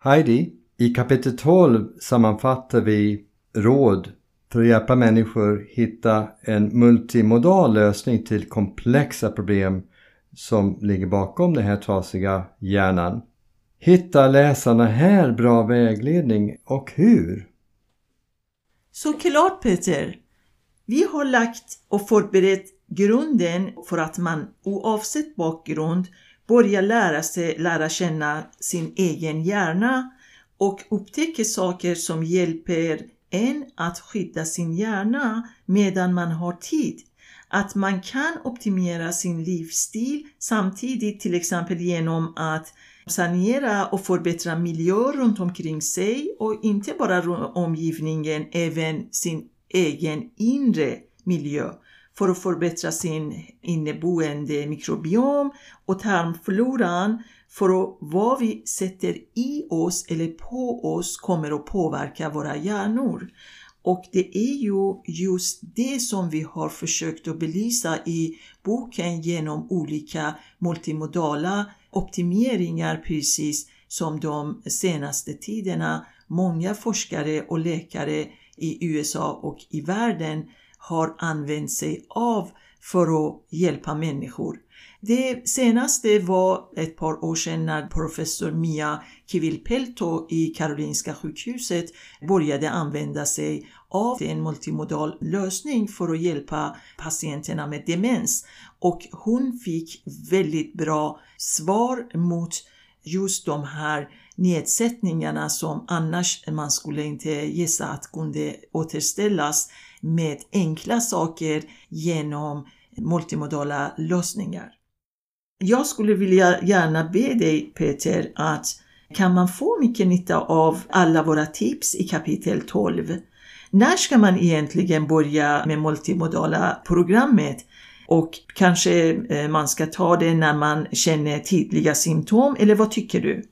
[0.00, 4.12] Heidi, i kapitel 12 sammanfattar vi råd
[4.52, 9.82] för att hjälpa människor hitta en multimodal lösning till komplexa problem
[10.34, 13.22] som ligger bakom den här trasiga hjärnan.
[13.78, 17.48] Hittar läsarna här bra vägledning och hur?
[18.90, 20.16] Såklart Peter!
[20.86, 26.06] Vi har lagt och förberett grunden för att man oavsett bakgrund
[26.48, 30.10] börjar lära sig lära känna sin egen hjärna
[30.58, 37.00] och upptäcker saker som hjälper en att skydda sin hjärna medan man har tid.
[37.48, 42.74] Att man kan optimera sin livsstil samtidigt till exempel genom att
[43.06, 50.98] sanera och förbättra miljöer runt omkring sig och inte bara omgivningen, även sin egen inre
[51.24, 51.70] miljö
[52.18, 55.50] för att förbättra sin inneboende mikrobiom
[55.86, 62.30] och tarmfloran för att vad vi sätter i oss eller på oss kommer att påverka
[62.30, 63.28] våra hjärnor.
[63.82, 69.66] Och det är ju just det som vi har försökt att belysa i boken genom
[69.70, 79.58] olika multimodala optimeringar precis som de senaste tiderna många forskare och läkare i USA och
[79.70, 80.44] i världen
[80.78, 84.56] har använt sig av för att hjälpa människor.
[85.00, 91.86] Det senaste var ett par år sedan när professor Mia Kivilpelto i Karolinska sjukhuset
[92.28, 98.46] började använda sig av en multimodal lösning för att hjälpa patienterna med demens.
[98.78, 102.54] Och hon fick väldigt bra svar mot
[103.02, 104.08] just de här
[104.38, 112.66] nedsättningarna som annars man skulle inte gissa att kunde återställas med enkla saker genom
[112.96, 114.70] multimodala lösningar.
[115.58, 118.66] Jag skulle vilja gärna be dig Peter att
[119.14, 123.16] kan man få mycket nytta av alla våra tips i kapitel 12?
[123.70, 127.64] När ska man egentligen börja med multimodala programmet?
[128.06, 133.20] Och kanske eh, man ska ta det när man känner tydliga symptom, eller vad tycker
[133.20, 133.44] du?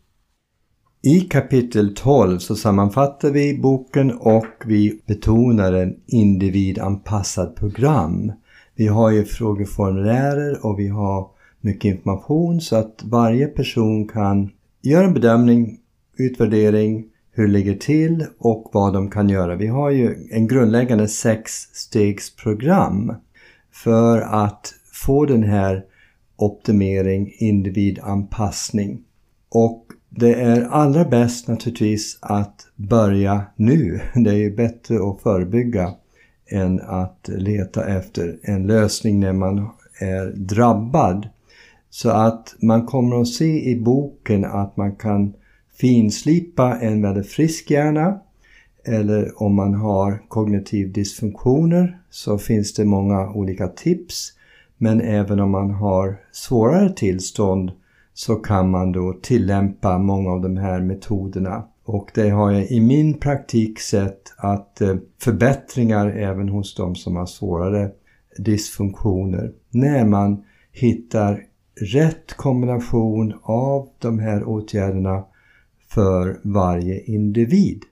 [1.07, 8.33] I kapitel 12 så sammanfattar vi boken och vi betonar en individanpassad program.
[8.75, 11.29] Vi har ju frågeformulärer och vi har
[11.61, 14.51] mycket information så att varje person kan
[14.83, 15.79] göra en bedömning,
[16.17, 19.57] utvärdering, hur det ligger till och vad de kan göra.
[19.57, 23.15] Vi har ju en grundläggande sexstegsprogram
[23.73, 25.85] för att få den här
[26.37, 29.03] optimering, individanpassning.
[29.49, 34.01] Och det är allra bäst naturligtvis att börja nu.
[34.15, 35.95] Det är ju bättre att förebygga
[36.47, 39.69] än att leta efter en lösning när man
[40.01, 41.29] är drabbad.
[41.91, 45.35] Så att man kommer att se i boken att man kan
[45.81, 48.21] finslipa en väldigt frisk hjärna.
[48.85, 54.33] Eller om man har kognitiv dysfunktioner så finns det många olika tips.
[54.79, 57.73] Men även om man har svårare tillstånd
[58.19, 61.65] så kan man då tillämpa många av de här metoderna.
[61.85, 67.17] Och det har jag i min praktik sett att eh, förbättringar även hos de som
[67.17, 67.91] har svårare
[68.39, 71.43] dysfunktioner när man hittar
[71.81, 75.25] rätt kombination av de här åtgärderna
[75.89, 77.83] för varje individ.